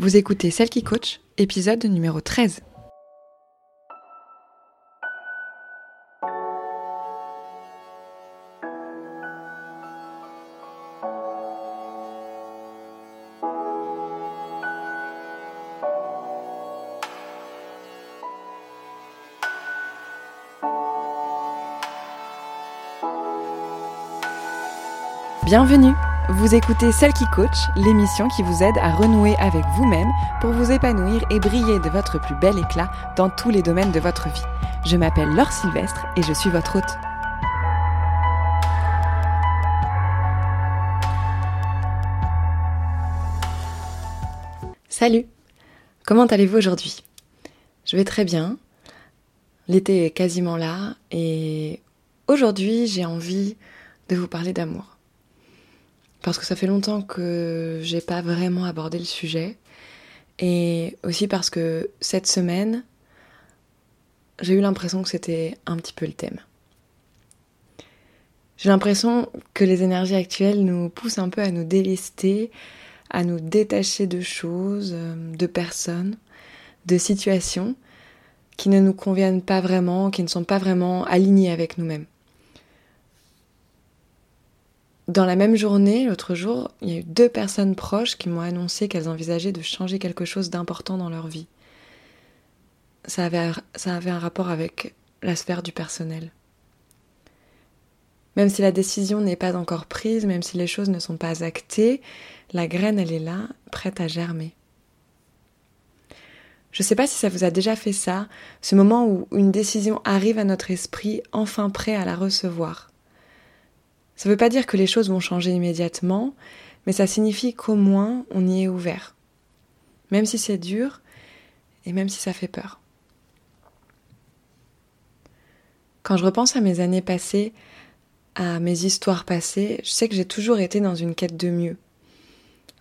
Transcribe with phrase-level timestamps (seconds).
[0.00, 2.60] Vous écoutez Celle qui coach, épisode numéro 13.
[25.44, 25.92] Bienvenue
[26.30, 30.10] Vous écoutez Celle qui coach, l'émission qui vous aide à renouer avec vous-même
[30.42, 33.98] pour vous épanouir et briller de votre plus bel éclat dans tous les domaines de
[33.98, 34.42] votre vie.
[34.84, 36.84] Je m'appelle Laure Sylvestre et je suis votre hôte.
[44.90, 45.24] Salut
[46.04, 47.04] Comment allez-vous aujourd'hui?
[47.86, 48.58] Je vais très bien.
[49.66, 51.80] L'été est quasiment là et
[52.26, 53.56] aujourd'hui j'ai envie
[54.10, 54.97] de vous parler d'amour
[56.28, 59.56] parce que ça fait longtemps que j'ai pas vraiment abordé le sujet
[60.38, 62.84] et aussi parce que cette semaine,
[64.42, 66.38] j'ai eu l'impression que c'était un petit peu le thème.
[68.58, 72.50] J'ai l'impression que les énergies actuelles nous poussent un peu à nous délester,
[73.08, 76.18] à nous détacher de choses, de personnes,
[76.84, 77.74] de situations
[78.58, 82.04] qui ne nous conviennent pas vraiment, qui ne sont pas vraiment alignées avec nous-mêmes.
[85.08, 88.42] Dans la même journée, l'autre jour, il y a eu deux personnes proches qui m'ont
[88.42, 91.46] annoncé qu'elles envisageaient de changer quelque chose d'important dans leur vie.
[93.06, 96.30] Ça avait, un rapport avec la sphère du personnel.
[98.36, 101.42] Même si la décision n'est pas encore prise, même si les choses ne sont pas
[101.42, 102.02] actées,
[102.52, 104.52] la graine, elle est là, prête à germer.
[106.70, 108.28] Je ne sais pas si ça vous a déjà fait ça,
[108.60, 112.90] ce moment où une décision arrive à notre esprit, enfin prêt à la recevoir.
[114.18, 116.34] Ça ne veut pas dire que les choses vont changer immédiatement,
[116.86, 119.14] mais ça signifie qu'au moins on y est ouvert.
[120.10, 121.02] Même si c'est dur
[121.86, 122.80] et même si ça fait peur.
[126.02, 127.52] Quand je repense à mes années passées,
[128.34, 131.76] à mes histoires passées, je sais que j'ai toujours été dans une quête de mieux.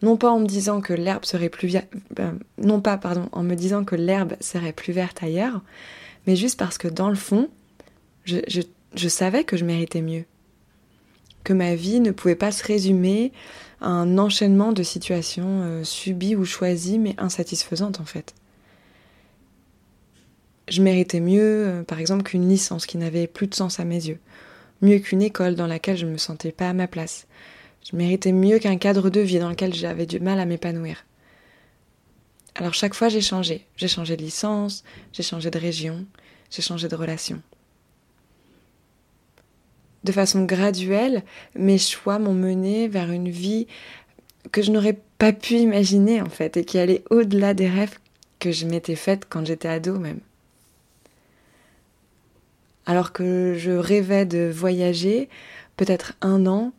[0.02, 1.72] Non pas en me disant que l'herbe serait plus
[2.10, 5.62] ben, non pas pardon, en me disant que l'herbe serait plus verte ailleurs,
[6.26, 7.48] mais juste parce que dans le fond,
[8.26, 10.26] je savais que je méritais mieux
[11.44, 13.32] que ma vie ne pouvait pas se résumer
[13.82, 18.34] à un enchaînement de situations euh, subies ou choisies mais insatisfaisantes en fait.
[20.68, 24.08] Je méritais mieux, euh, par exemple, qu'une licence qui n'avait plus de sens à mes
[24.08, 24.20] yeux,
[24.82, 27.28] mieux qu'une école dans laquelle je ne me sentais pas à ma place.
[27.90, 31.06] Je méritais mieux qu'un cadre de vie dans lequel j'avais du mal à m'épanouir.
[32.56, 33.66] Alors chaque fois j'ai changé.
[33.78, 34.84] J'ai changé de licence,
[35.14, 36.06] j'ai changé de région,
[36.50, 37.42] j'ai changé de relation
[40.08, 41.22] de façon graduelle,
[41.56, 43.68] mes choix m'ont mené vers une vie
[44.52, 48.00] que je n'aurais pas pu imaginer en fait et qui allait au-delà des rêves
[48.40, 50.20] que je m'étais faite quand j'étais ado même.
[52.86, 55.28] Alors que je rêvais de voyager,
[55.76, 56.72] peut-être un an,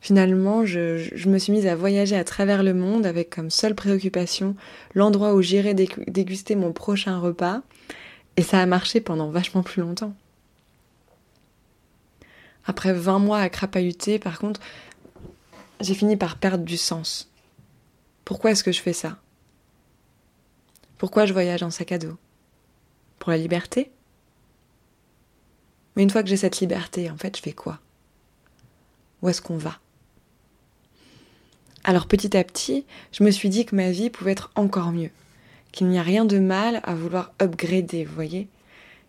[0.00, 4.56] finalement je, me suis mise à voyager à travers le monde avec comme seule préoccupation
[4.94, 7.60] l'endroit où j'irais déguster mon prochain repas
[8.38, 10.14] et ça a marché pendant vachement plus longtemps.
[12.66, 14.60] Après 20 mois à crapahuter, par contre,
[15.80, 17.30] j'ai fini par perdre du sens.
[18.24, 19.18] Pourquoi est-ce que je fais ça?
[20.98, 22.16] Pourquoi je voyage en sac à dos?
[23.18, 23.90] Pour la liberté?
[25.96, 27.80] Mais une fois que j'ai cette liberté, en fait, je fais quoi?
[29.22, 29.78] Où est-ce qu'on va?
[31.82, 35.10] Alors petit à petit, je me suis dit que ma vie pouvait être encore mieux,
[35.72, 38.48] qu'il n'y a rien de mal à vouloir upgrader, vous voyez?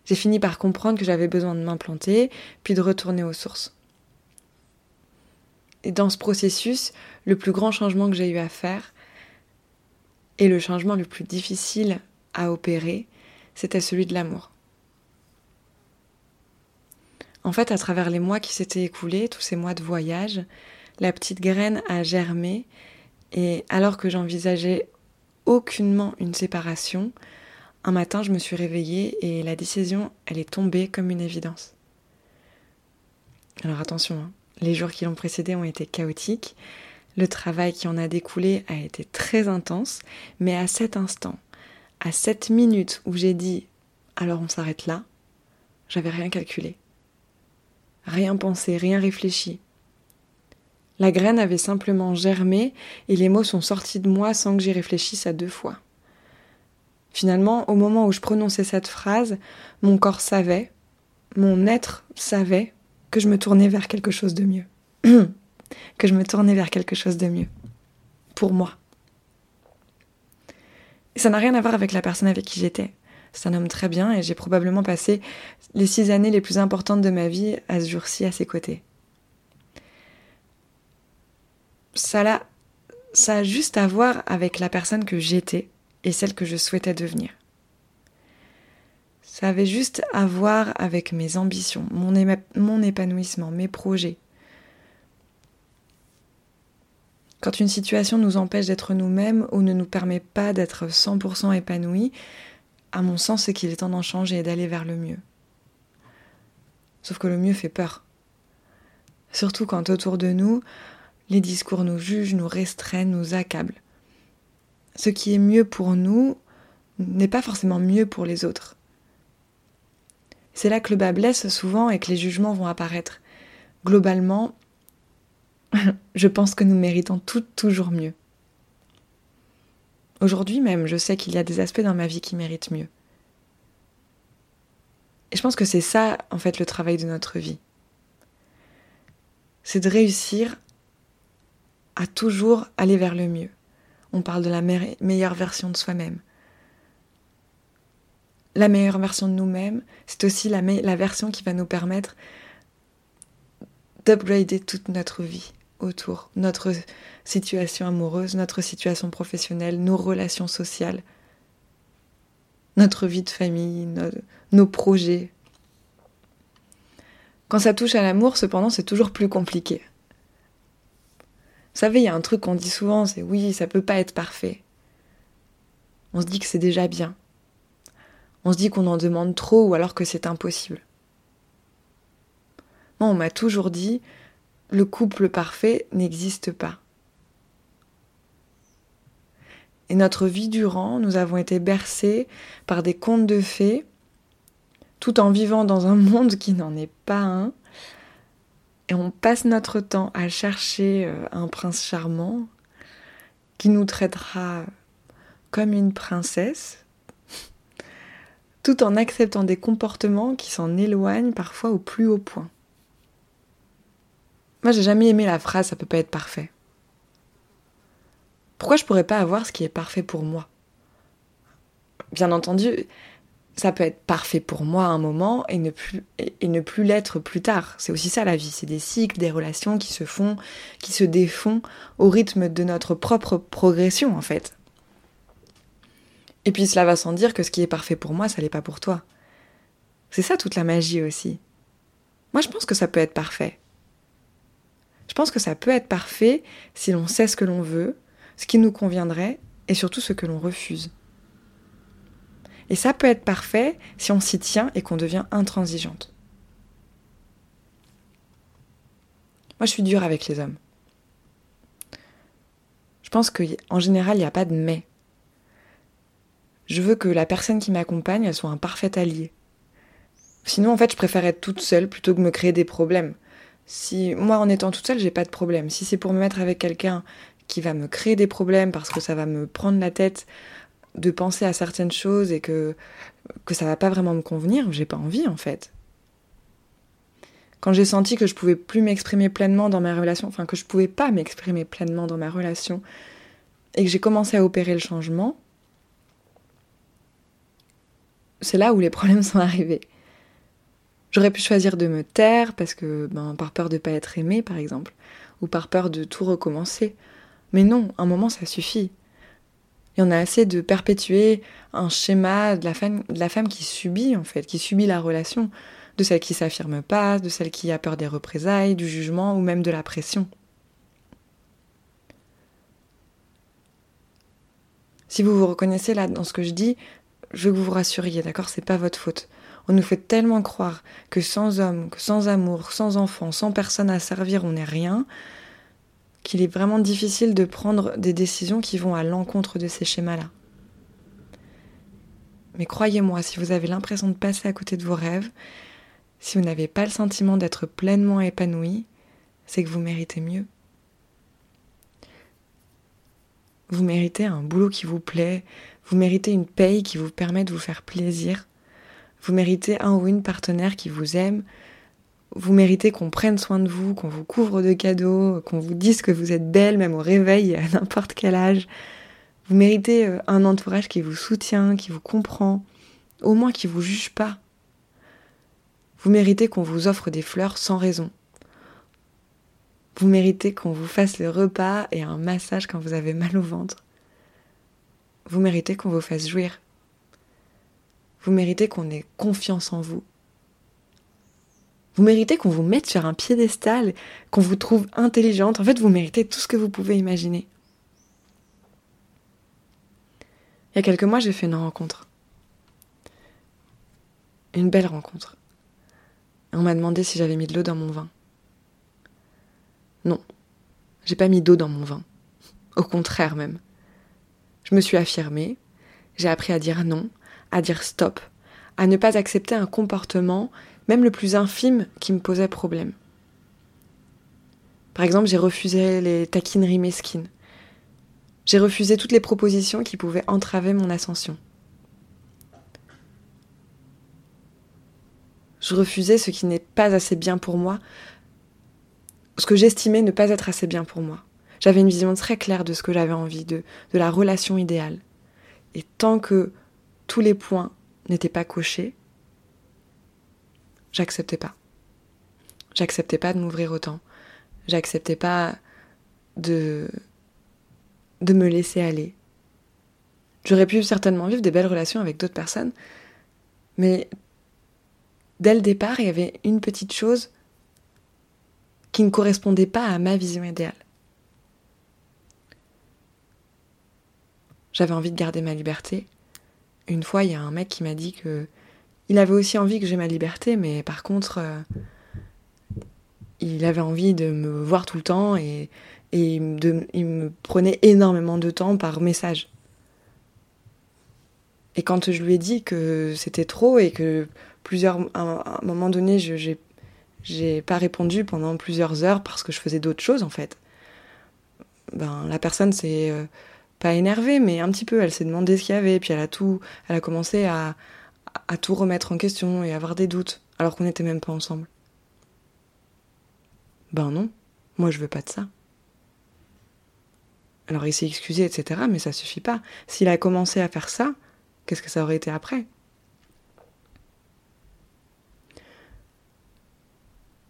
[0.04, 2.30] J'ai fini par comprendre que j'avais besoin de m'implanter,
[2.64, 3.74] puis de retourner aux sources.
[5.84, 6.92] Et dans ce processus,
[7.24, 8.92] le plus grand changement que j'ai eu à faire,
[10.38, 12.00] et le changement le plus difficile
[12.34, 13.06] à opérer,
[13.54, 14.50] c'était celui de l'amour.
[17.44, 20.44] En fait, à travers les mois qui s'étaient écoulés, tous ces mois de voyage,
[21.00, 22.66] la petite graine a germé,
[23.32, 24.88] et alors que j'envisageais
[25.46, 27.12] aucunement une séparation,
[27.84, 31.74] un matin, je me suis réveillée et la décision, elle est tombée comme une évidence.
[33.64, 34.30] Alors attention, hein,
[34.60, 36.56] les jours qui l'ont précédé ont été chaotiques,
[37.16, 40.00] le travail qui en a découlé a été très intense,
[40.40, 41.38] mais à cet instant,
[42.00, 43.66] à cette minute où j'ai dit
[44.16, 45.02] alors on s'arrête là,
[45.88, 46.76] j'avais rien calculé.
[48.04, 49.60] Rien pensé, rien réfléchi.
[50.98, 52.74] La graine avait simplement germé
[53.08, 55.81] et les mots sont sortis de moi sans que j'y réfléchisse à deux fois.
[57.12, 59.36] Finalement, au moment où je prononçais cette phrase,
[59.82, 60.72] mon corps savait,
[61.36, 62.72] mon être savait
[63.10, 64.64] que je me tournais vers quelque chose de mieux.
[65.98, 67.48] que je me tournais vers quelque chose de mieux.
[68.34, 68.72] Pour moi.
[71.16, 72.92] ça n'a rien à voir avec la personne avec qui j'étais.
[73.32, 75.20] C'est un homme très bien et j'ai probablement passé
[75.74, 78.82] les six années les plus importantes de ma vie à ce jour-ci à ses côtés.
[81.94, 82.42] Ça a,
[83.12, 85.68] ça a juste à voir avec la personne que j'étais
[86.04, 87.30] et celle que je souhaitais devenir.
[89.22, 94.18] Ça avait juste à voir avec mes ambitions, mon, épanouissement, mes projets.
[97.40, 102.12] Quand une situation nous empêche d'être nous-mêmes ou ne nous permet pas d'être 100% épanouis,
[102.92, 105.18] à mon sens, c'est qu'il est temps d'en changer et d'aller vers le mieux.
[107.02, 108.04] Sauf que le mieux fait peur.
[109.32, 110.62] Surtout quand autour de nous,
[111.30, 113.80] les discours nous jugent, nous restreignent, nous accablent.
[114.96, 116.36] Ce qui est mieux pour nous
[116.98, 118.76] n'est pas forcément mieux pour les autres.
[120.54, 123.20] C'est là que le bas blesse souvent et que les jugements vont apparaître.
[123.84, 124.54] Globalement,
[126.14, 127.20] je pense que nous méritons
[127.56, 128.12] toujours mieux.
[130.20, 132.88] Aujourd'hui même, je sais qu'il y a des aspects dans ma vie qui méritent mieux.
[135.32, 137.58] Et je pense que c'est ça, en fait, le travail de notre vie.
[139.64, 140.60] C'est de réussir
[141.96, 143.48] à toujours aller vers le mieux.
[144.12, 146.18] On parle de la meilleure version de soi-même
[148.54, 150.60] la meilleure version de nous-mêmes, c'est aussi la,
[150.96, 152.16] version qui va nous permettre
[154.04, 156.72] d'upgrader toute notre vie autour, notre
[157.24, 161.02] situation amoureuse, notre situation professionnelle, nos relations sociales,
[162.76, 163.88] notre vie de famille,
[164.52, 165.30] nos projets.
[167.48, 169.82] Quand ça touche à l'amour, cependant, c'est toujours plus compliqué.
[171.74, 173.98] Vous savez, il y a un truc qu'on dit souvent, c'est oui, ça peut pas
[173.98, 174.62] être parfait.
[176.14, 177.14] On se dit que c'est déjà bien
[178.44, 180.80] on se dit qu'on en demande trop ou alors que c'est impossible.
[183.00, 184.00] Moi, on m'a toujours dit,
[184.70, 186.78] le couple parfait n'existe pas.
[189.88, 192.26] Et notre vie durant, nous avons été bercés
[192.66, 193.84] par des contes de fées,
[195.00, 197.52] tout en vivant dans un monde qui n'en est pas un.
[198.92, 202.46] Et on passe notre temps à chercher euh, un prince charmant
[203.56, 204.66] qui nous traitera
[205.50, 206.84] comme une princesse,
[208.62, 212.50] tout en acceptant des comportements qui s'en éloignent parfois au plus haut point.
[214.62, 216.50] Moi, j'ai jamais aimé la phrase ça peut pas être parfait.
[218.58, 220.50] Pourquoi je pourrais pas avoir ce qui est parfait pour moi?
[222.12, 222.68] Bien entendu,
[223.56, 227.74] ça peut être parfait pour moi à un moment et ne plus, l'être plus tard.
[227.78, 230.36] C'est aussi ça la vie, c'est des cycles, des relations qui se font,
[230.78, 231.60] qui se défont
[231.98, 234.54] au rythme de notre propre progression en fait.
[236.44, 238.48] Et puis cela va sans dire que ce qui est parfait pour moi, ça l'est
[238.48, 239.02] pas pour toi.
[240.10, 241.38] C'est ça toute la magie aussi.
[242.32, 243.58] Moi je pense que ça peut être parfait.
[245.08, 246.42] Je pense que ça peut être parfait
[246.74, 247.98] si l'on sait ce que l'on veut,
[248.38, 249.38] ce qui nous conviendrait
[249.68, 250.90] et surtout ce que l'on refuse.
[252.72, 256.10] Et ça peut être parfait si on s'y tient et qu'on devient intransigeante.
[259.60, 260.56] Moi je suis dure avec les hommes.
[263.02, 264.84] Je pense qu'en général il n'y a pas de mais
[266.64, 269.30] je veux que la personne qui m'accompagne, soit un parfait allié.
[270.44, 273.12] Sinon, en fait, je préfère être toute seule plutôt que me créer des problèmes.
[273.66, 275.68] Si moi, en étant toute seule, j'ai pas de problème.
[275.68, 277.04] Si c'est pour me mettre avec quelqu'un
[277.46, 280.26] qui va me créer des problèmes parce que ça va me prendre la tête
[280.96, 282.74] de penser à certaines choses et que
[283.44, 285.72] que ça va pas vraiment me convenir, j'ai pas envie en fait.
[287.60, 290.64] Quand j'ai senti que je pouvais plus m'exprimer pleinement dans ma relation, enfin que je
[290.64, 292.82] pouvais pas m'exprimer pleinement dans ma relation
[293.76, 295.36] et que j'ai commencé à opérer le changement,
[298.40, 299.80] c'est là où les problèmes sont arrivés.
[301.12, 304.42] J'aurais pu choisir de me taire parce que, ben, par peur de pas être aimée,
[304.42, 304.92] par exemple,
[305.40, 306.96] ou par peur de tout recommencer.
[307.52, 308.90] Mais non, un moment, ça suffit.
[309.96, 314.24] Il y en a assez de perpétuer un schéma de la femme, qui subit, en
[314.24, 315.50] fait, qui subit la relation,
[315.98, 319.40] de celle qui s'affirme pas, de celle qui a peur des représailles, du jugement ou
[319.40, 320.26] même de la pression.
[325.08, 326.78] Si vous vous reconnaissez là dans ce que je dis,
[327.34, 328.48] je veux que vous vous rassuriez, d'accord?
[328.48, 329.28] C'est pas votre faute.
[329.68, 333.90] On nous fait tellement croire que sans homme, que sans amour, sans enfant, sans personne
[333.90, 335.06] à servir, on n'est rien,
[336.22, 340.30] qu'il est vraiment difficile de prendre des décisions qui vont à l'encontre de ces schémas-là.
[342.58, 345.30] Mais croyez-moi, si vous avez l'impression de passer à côté de vos rêves,
[346.20, 348.84] si vous n'avez pas le sentiment d'être pleinement épanoui,
[349.46, 350.44] c'est que vous méritez mieux.
[353.70, 355.44] Vous méritez un boulot qui vous plaît,
[355.86, 358.46] vous méritez une paye qui vous permet de vous faire plaisir.
[359.22, 361.42] Vous méritez un ou une partenaire qui vous aime.
[362.34, 366.00] Vous méritez qu'on prenne soin de vous, qu'on vous couvre de cadeaux, qu'on vous dise
[366.00, 368.68] que vous êtes belle même au réveil à n'importe quel âge.
[369.48, 372.64] Vous méritez euh, un entourage qui vous soutient, qui vous comprend,
[373.20, 374.38] au moins qui vous juge pas.
[376.00, 378.10] Vous méritez qu'on vous offre des fleurs sans raison.
[379.98, 383.42] Vous méritez qu'on vous fasse le repas et un massage quand vous avez mal au
[383.42, 383.84] ventre.
[385.28, 386.60] Vous méritez qu'on vous fasse jouir.
[388.22, 390.02] Vous méritez qu'on ait confiance en vous.
[391.94, 393.94] Vous méritez qu'on vous mette sur un piédestal,
[394.30, 395.60] qu'on vous trouve intelligente.
[395.60, 397.46] En fait, vous méritez tout ce que vous pouvez imaginer.
[400.72, 402.06] Il y a quelques mois, j'ai fait une rencontre.
[404.54, 405.36] Une belle rencontre.
[406.52, 408.08] on m'a demandé si j'avais mis de l'eau dans mon vin.
[410.04, 410.20] Non,
[411.04, 412.02] j'ai pas mis d'eau dans mon vin.
[412.76, 413.58] Au contraire même.
[414.64, 415.58] Je me suis affirmée,
[416.16, 417.08] j'ai appris à dire non,
[417.50, 418.20] à dire stop,
[418.76, 420.50] à ne pas accepter un comportement,
[420.88, 422.92] même le plus infime, qui me posait problème.
[424.94, 427.28] Par exemple, j'ai refusé les taquineries mesquines.
[428.44, 431.36] J'ai refusé toutes les propositions qui pouvaient entraver mon ascension.
[435.60, 437.78] Je refusais ce qui n'est pas assez bien pour moi,
[439.38, 441.22] ce que j'estimais ne pas être assez bien pour moi.
[441.60, 443.62] J'avais une vision très claire de ce que j'avais envie, de,
[443.92, 444.98] la relation idéale.
[445.74, 446.52] Et tant que
[447.06, 447.70] tous les points
[448.08, 448.94] n'étaient pas cochés,
[450.92, 451.54] j'acceptais pas.
[452.74, 454.00] J'acceptais pas de m'ouvrir autant.
[454.68, 455.56] J'acceptais pas
[456.36, 456.88] de
[458.20, 459.14] de me laisser aller.
[460.44, 462.72] J'aurais pu certainement vivre des belles relations avec d'autres personnes,
[463.78, 464.08] mais
[465.40, 467.30] dès le départ, il y avait une petite chose
[468.92, 470.74] qui ne correspondait pas à ma vision idéale.
[474.72, 476.06] J'avais envie de garder ma liberté.
[476.88, 478.46] Une fois, il y a un mec qui m'a dit que
[479.12, 481.58] il avait aussi envie que j'ai ma liberté, mais par contre, euh,
[483.40, 485.68] il avait envie de me voir tout le temps et,
[486.14, 489.50] il me prenait énormément de temps par message.
[491.76, 494.28] Et quand je lui ai dit que c'était trop et que
[494.62, 496.54] plusieurs, à un moment donné, je
[497.22, 500.58] j'ai pas répondu pendant plusieurs heures parce que je faisais d'autres choses en fait.
[501.94, 503.24] Ben la personne s'est euh,
[503.78, 505.02] pas énervée, mais un petit peu.
[505.02, 507.74] Elle s'est demandé ce qu'il y avait, puis elle a tout, elle a commencé à,
[508.52, 511.66] à tout remettre en question et avoir des doutes, alors qu'on n'était même pas ensemble.
[513.94, 514.28] Ben non,
[514.76, 515.48] moi je veux pas de ça.
[517.66, 519.62] Alors il s'est excusé, etc., mais ça suffit pas.
[519.86, 521.14] S'il a commencé à faire ça,
[521.64, 522.66] qu'est-ce que ça aurait été après?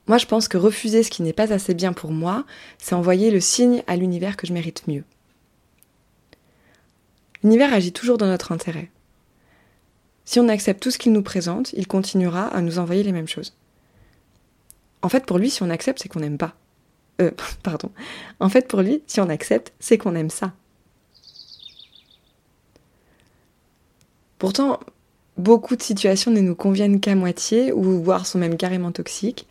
[0.06, 2.44] Moi, je pense que refuser ce qui n'est pas assez bien pour moi,
[2.78, 5.04] c'est envoyer le signe à l'univers que je mérite mieux.
[7.42, 8.90] L'univers agit toujours dans notre intérêt.
[10.24, 13.28] Si on accepte tout ce qu'il nous présente, il continuera à nous envoyer les mêmes
[13.28, 13.54] choses.
[15.02, 16.54] En fait, pour lui, si on accepte, c'est qu'on n'aime pas.
[17.20, 17.30] Euh,
[17.62, 17.90] pardon.
[18.40, 20.52] En fait, pour lui, si on accepte, c'est qu'on aime ça.
[24.38, 24.80] Pourtant,
[25.36, 29.46] beaucoup de situations ne nous conviennent qu'à moitié, ou voire sont même carrément toxiques.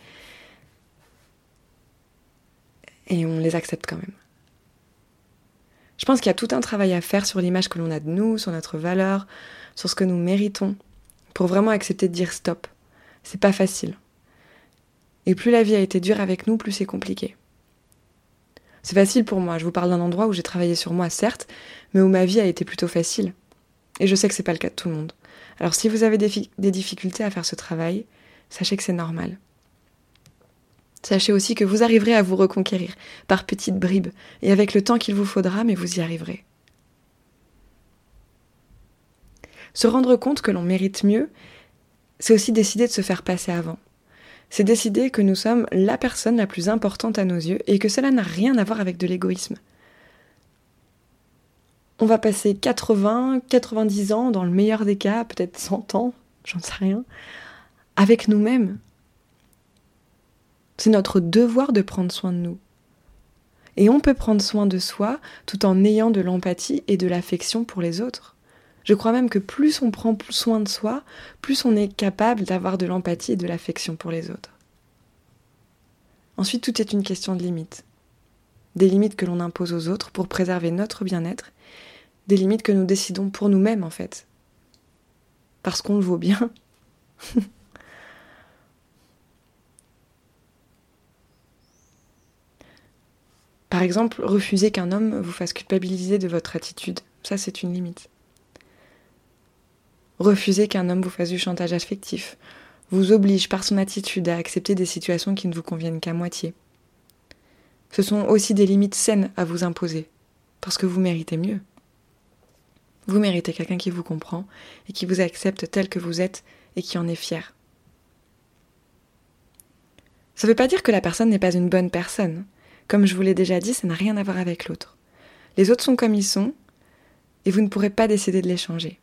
[3.08, 4.14] Et on les accepte quand même.
[5.98, 8.00] Je pense qu'il y a tout un travail à faire sur l'image que l'on a
[8.00, 9.28] de nous, sur notre valeur,
[9.76, 10.76] sur ce que nous méritons,
[11.34, 12.68] pour vraiment accepter de dire stop.
[13.24, 13.96] C'est pas facile.
[15.26, 17.36] Et plus la vie a été dure avec nous, plus c'est compliqué.
[18.84, 19.58] C'est facile pour moi.
[19.58, 21.48] Je vous parle d'un endroit où j'ai travaillé sur moi, certes,
[21.94, 23.34] mais où ma vie a été plutôt facile.
[24.00, 25.14] Et je sais que c'est pas le cas de tout le monde.
[25.60, 28.06] Alors si vous avez des, des difficultés à faire ce travail,
[28.50, 29.38] sachez que c'est normal.
[31.04, 32.96] Sachez aussi que vous arriverez à vous reconquérir
[33.28, 34.10] par petites bribes
[34.42, 36.44] et avec le temps qu'il vous faudra, mais vous y arriverez.
[39.74, 41.30] Se rendre compte que l'on mérite mieux,
[42.20, 43.78] c'est aussi décider de se faire passer avant
[44.52, 47.88] c'est décider que nous sommes la personne la plus importante à nos yeux et que
[47.88, 49.56] cela n'a rien à voir avec de l'égoïsme.
[52.00, 56.14] On va passer 80, 90 ans, dans le meilleur des cas, peut-être 100 ans,
[56.44, 57.06] j'en sais rien,
[57.96, 58.78] avec nous-mêmes.
[60.78, 62.58] C'est notre devoir de prendre soin de nous.
[63.78, 67.64] Et on peut prendre soin de soi tout en ayant de l'empathie et de l'affection
[67.64, 68.36] pour les autres.
[68.84, 71.04] Je crois même que plus on prend soin de soi,
[71.42, 74.52] plus on est capable d'avoir de l'empathie et de l'affection pour les autres.
[76.38, 77.84] Ensuite, tout est une question de limites.
[78.76, 81.52] Des limites que l'on impose aux autres pour préserver notre bien-être,
[82.28, 84.26] des limites que nous décidons pour nous-mêmes en fait.
[85.64, 86.50] Parce qu'on le vaut bien.
[93.70, 98.11] Par exemple, refuser qu'un homme vous fasse culpabiliser de votre attitude, ça c'est une limite.
[100.22, 102.38] Refuser qu'un homme vous fasse du chantage affectif,
[102.92, 106.54] vous oblige par son attitude à accepter des situations qui ne vous conviennent qu'à moitié.
[107.90, 110.08] Ce sont aussi des limites saines à vous imposer,
[110.62, 111.60] parce que vous méritez mieux.
[113.08, 114.46] Vous méritez quelqu'un qui vous comprend
[114.88, 116.44] et qui vous accepte tel que vous êtes
[116.76, 117.56] et qui en est fier.
[120.36, 122.46] Ça ne veut pas dire que la personne n'est pas une bonne personne.
[122.88, 124.98] Comme je vous l'ai déjà dit, ça n'a rien à voir avec l'autre.
[125.58, 126.54] Les autres sont comme ils sont,
[127.46, 129.00] et vous ne pourrez pas décider de les changer.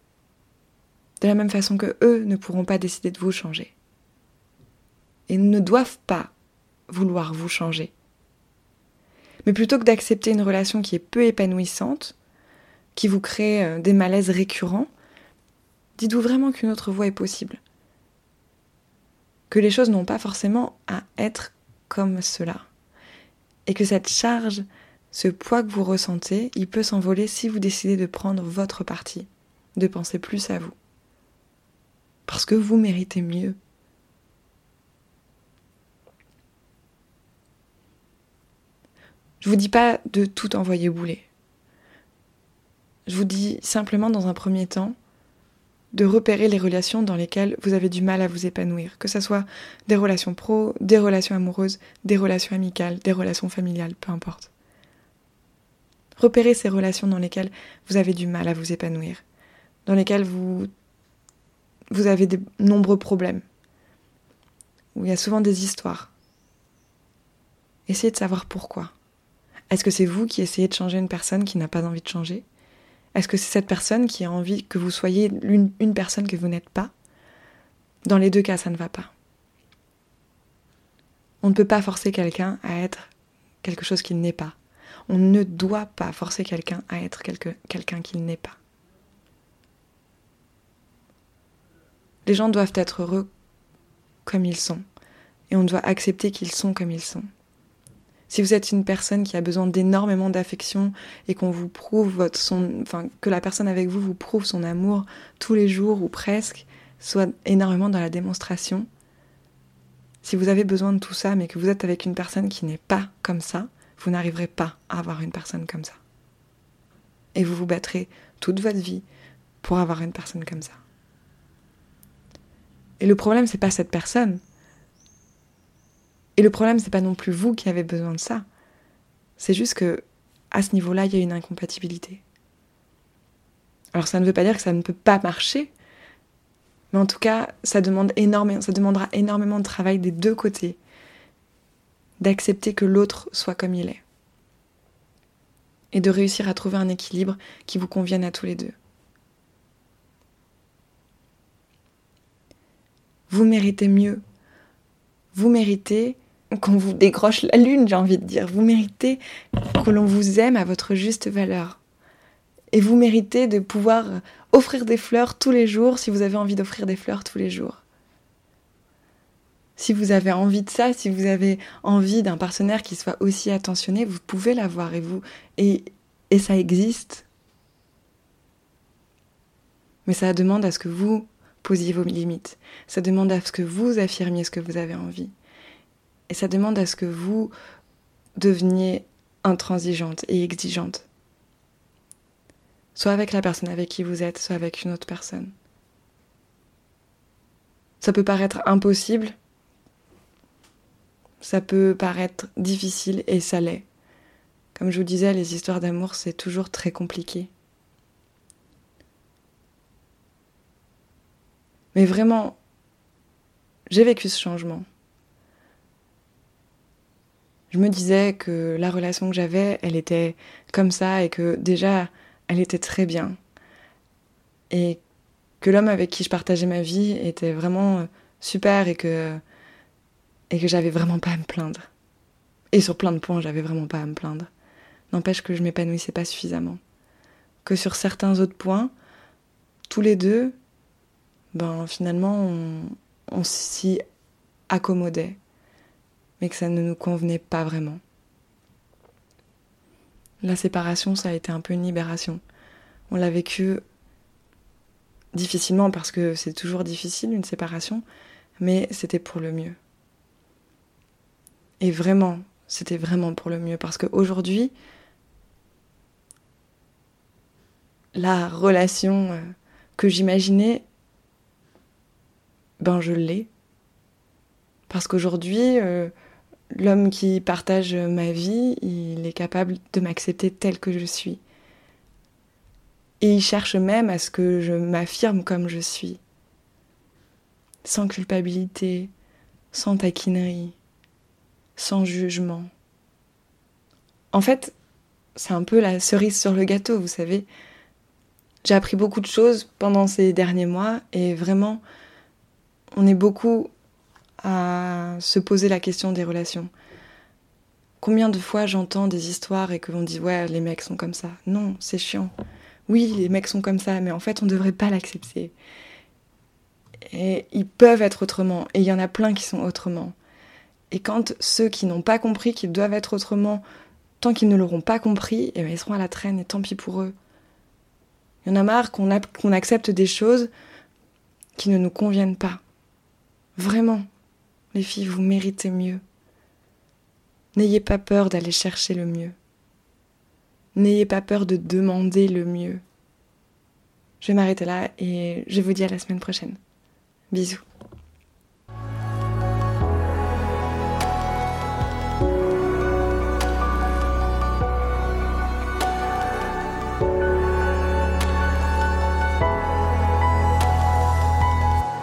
[1.20, 3.74] De la même façon que eux ne pourront pas décider de vous changer.
[5.28, 6.30] Et ne doivent pas
[6.88, 7.92] vouloir vous changer.
[9.46, 12.16] Mais plutôt que d'accepter une relation qui est peu épanouissante,
[12.94, 14.88] qui vous crée euh, des malaises récurrents,
[15.98, 17.60] dites-vous vraiment qu'une autre voie est possible.
[19.50, 21.52] Que les choses n'ont pas forcément à être
[21.88, 22.62] comme cela.
[23.66, 24.64] Et que cette charge
[25.10, 29.26] ce poids que vous ressentez, il peut s'envoler si vous décidez de prendre votre parti,
[29.76, 30.72] de penser plus à vous.
[32.28, 33.56] Parce que vous méritez mieux.
[39.40, 41.24] Je vous dis pas de tout envoyer bouler.
[43.06, 44.94] Je vous dis simplement dans un premier temps
[45.94, 49.20] de repérer les relations dans lesquelles vous avez du mal à vous épanouir, que ce
[49.20, 49.46] soit
[49.86, 54.50] des relations pro, des relations amoureuses, des relations amicales, des relations familiales, peu importe.
[56.18, 57.50] Repérez ces relations dans lesquelles
[57.88, 59.24] vous avez du mal à vous épanouir,
[59.86, 60.66] dans lesquelles vous,
[61.90, 63.40] vous avez de nombreux problèmes,
[64.96, 66.10] il y a souvent des histoires.
[67.88, 68.92] Essayez de savoir pourquoi.
[69.70, 72.08] Est-ce que c'est vous qui essayez de changer une personne qui n'a pas envie de
[72.08, 72.44] changer?
[73.14, 76.36] Est-ce que c'est cette personne qui a envie que vous soyez une, une personne que
[76.36, 76.90] vous n'êtes pas?
[78.06, 79.12] Dans les deux cas, ça ne va pas.
[81.42, 83.08] On ne peut pas forcer quelqu'un à être
[83.62, 84.54] quelque chose qu'il n'est pas.
[85.08, 88.56] On ne doit pas forcer quelqu'un à être quelqu'un qu'il n'est pas.
[92.28, 93.26] Les gens doivent être heureux
[94.26, 94.82] comme ils sont,
[95.50, 97.22] et on doit accepter qu'ils sont comme ils sont.
[98.28, 100.92] Si vous êtes une personne qui a besoin d'énormément d'affection
[101.26, 102.84] et qu'on vous prouve votre son,
[103.22, 105.06] que la personne avec vous vous prouve son amour
[105.38, 106.66] tous les jours ou presque,
[107.00, 108.86] soit énormément dans la démonstration.
[110.20, 112.66] Si vous avez besoin de tout ça, mais que vous êtes avec une personne qui
[112.66, 113.68] n'est pas comme ça,
[114.00, 115.94] vous n'arriverez pas à avoir une personne comme ça.
[117.34, 118.06] Et vous vous battrez
[118.38, 119.02] toute votre vie
[119.62, 120.72] pour avoir une personne comme ça.
[123.00, 124.38] Et le problème, c'est pas cette personne.
[126.36, 128.44] Et le problème, c'est pas non plus vous qui avez besoin de ça.
[129.36, 130.02] C'est juste que,
[130.50, 132.22] à ce niveau-là, il y a une incompatibilité.
[133.92, 135.72] Alors ça ne veut pas dire que ça ne peut pas marcher,
[136.92, 140.76] mais en tout cas, ça demande énormément, ça demandera énormément de travail des deux côtés
[142.20, 144.02] d'accepter que l'autre soit comme il est.
[145.92, 148.72] Et de réussir à trouver un équilibre qui vous convienne à tous les deux.
[153.30, 154.20] Vous méritez mieux.
[155.34, 156.16] Vous méritez
[156.60, 158.46] qu'on vous décroche la lune, j'ai envie de dire.
[158.46, 159.18] Vous méritez
[159.84, 161.78] que l'on vous aime à votre juste valeur.
[162.72, 164.04] Et vous méritez de pouvoir
[164.52, 167.50] offrir des fleurs tous les jours si vous avez envie d'offrir des fleurs tous les
[167.50, 167.82] jours
[169.78, 173.50] si vous avez envie de ça, si vous avez envie d'un partenaire qui soit aussi
[173.50, 175.22] attentionné, vous pouvez l'avoir et vous
[175.56, 175.84] et,
[176.30, 177.24] et ça existe.
[180.06, 181.26] Mais ça demande à ce que vous
[181.68, 182.56] posiez vos limites.
[182.86, 185.28] Ça demande à ce que vous affirmiez ce que vous avez envie.
[186.30, 187.50] Et ça demande à ce que vous
[188.38, 189.04] deveniez
[189.44, 191.06] intransigeante et exigeante.
[192.94, 195.50] Soit avec la personne avec qui vous êtes, soit avec une autre personne.
[198.00, 199.34] Ça peut paraître impossible,
[201.42, 203.84] ça peut paraître difficile et ça l'est.
[204.72, 207.50] Comme je vous disais, les histoires d'amour, c'est toujours très compliqué.
[211.98, 212.56] Mais vraiment,
[213.90, 214.84] j'ai vécu ce changement.
[217.70, 220.36] Je me disais que la relation que j'avais, elle était
[220.72, 222.08] comme ça et que déjà,
[222.46, 223.34] elle était très bien.
[224.70, 225.00] Et
[225.58, 228.06] que l'homme avec qui je partageais ma vie était vraiment
[228.38, 229.36] super et que
[230.50, 231.80] et que j'avais vraiment pas à me plaindre.
[232.70, 234.44] Et sur plein de points, j'avais vraiment pas à me plaindre.
[235.12, 236.78] N'empêche que je m'épanouissais pas suffisamment.
[237.64, 238.88] Que sur certains autres points,
[239.88, 240.52] tous les deux,
[241.54, 242.82] ben finalement, on,
[243.30, 244.00] on s'y
[244.68, 245.36] accommodait,
[246.40, 247.98] mais que ça ne nous convenait pas vraiment.
[250.42, 252.40] La séparation, ça a été un peu une libération.
[253.10, 253.80] On l'a vécu
[255.34, 258.02] difficilement parce que c'est toujours difficile une séparation,
[258.60, 259.74] mais c'était pour le mieux.
[261.80, 264.72] Et vraiment, c'était vraiment pour le mieux parce qu'aujourd'hui,
[268.14, 269.40] la relation euh,
[269.96, 270.82] que j'imaginais,
[272.80, 273.48] ben je l'ai.
[274.88, 276.08] Parce qu'aujourd'hui, euh,
[276.76, 281.38] l'homme qui partage ma vie, il est capable de m'accepter tel que je suis.
[283.20, 286.18] Et ils cherchent même à ce que je m'affirme comme je suis.
[287.84, 289.08] Sans culpabilité,
[289.72, 290.72] sans taquinerie,
[291.76, 292.64] sans jugement.
[294.32, 294.72] En fait,
[295.36, 297.46] c'est un peu la cerise sur le gâteau, vous savez.
[298.64, 301.80] J'ai appris beaucoup de choses pendant ces derniers mois et vraiment,
[302.96, 303.68] on est beaucoup
[304.42, 306.68] à se poser la question des relations.
[308.00, 311.14] Combien de fois j'entends des histoires et que l'on dit ouais les mecs sont comme
[311.14, 311.30] ça.
[311.46, 312.30] Non, c'est chiant.
[312.88, 315.52] Oui, les mecs sont comme ça, mais en fait on ne devrait pas l'accepter.
[317.12, 320.12] Et ils peuvent être autrement, et il y en a plein qui sont autrement.
[320.90, 323.62] Et quand ceux qui n'ont pas compris qu'ils doivent être autrement,
[324.20, 326.62] tant qu'ils ne l'auront pas compris, eh bien, ils seront à la traîne et tant
[326.62, 327.14] pis pour eux.
[328.44, 329.10] Il y en a marre qu'on
[329.52, 330.48] accepte des choses
[331.56, 332.60] qui ne nous conviennent pas.
[333.58, 334.02] Vraiment,
[334.72, 335.98] les filles, vous méritez mieux.
[337.56, 339.32] N'ayez pas peur d'aller chercher le mieux.
[340.76, 342.78] N'ayez pas peur de demander le mieux.
[344.20, 346.54] Je vais m'arrêter là et je vous dis à la semaine prochaine.
[347.32, 347.67] Bisous.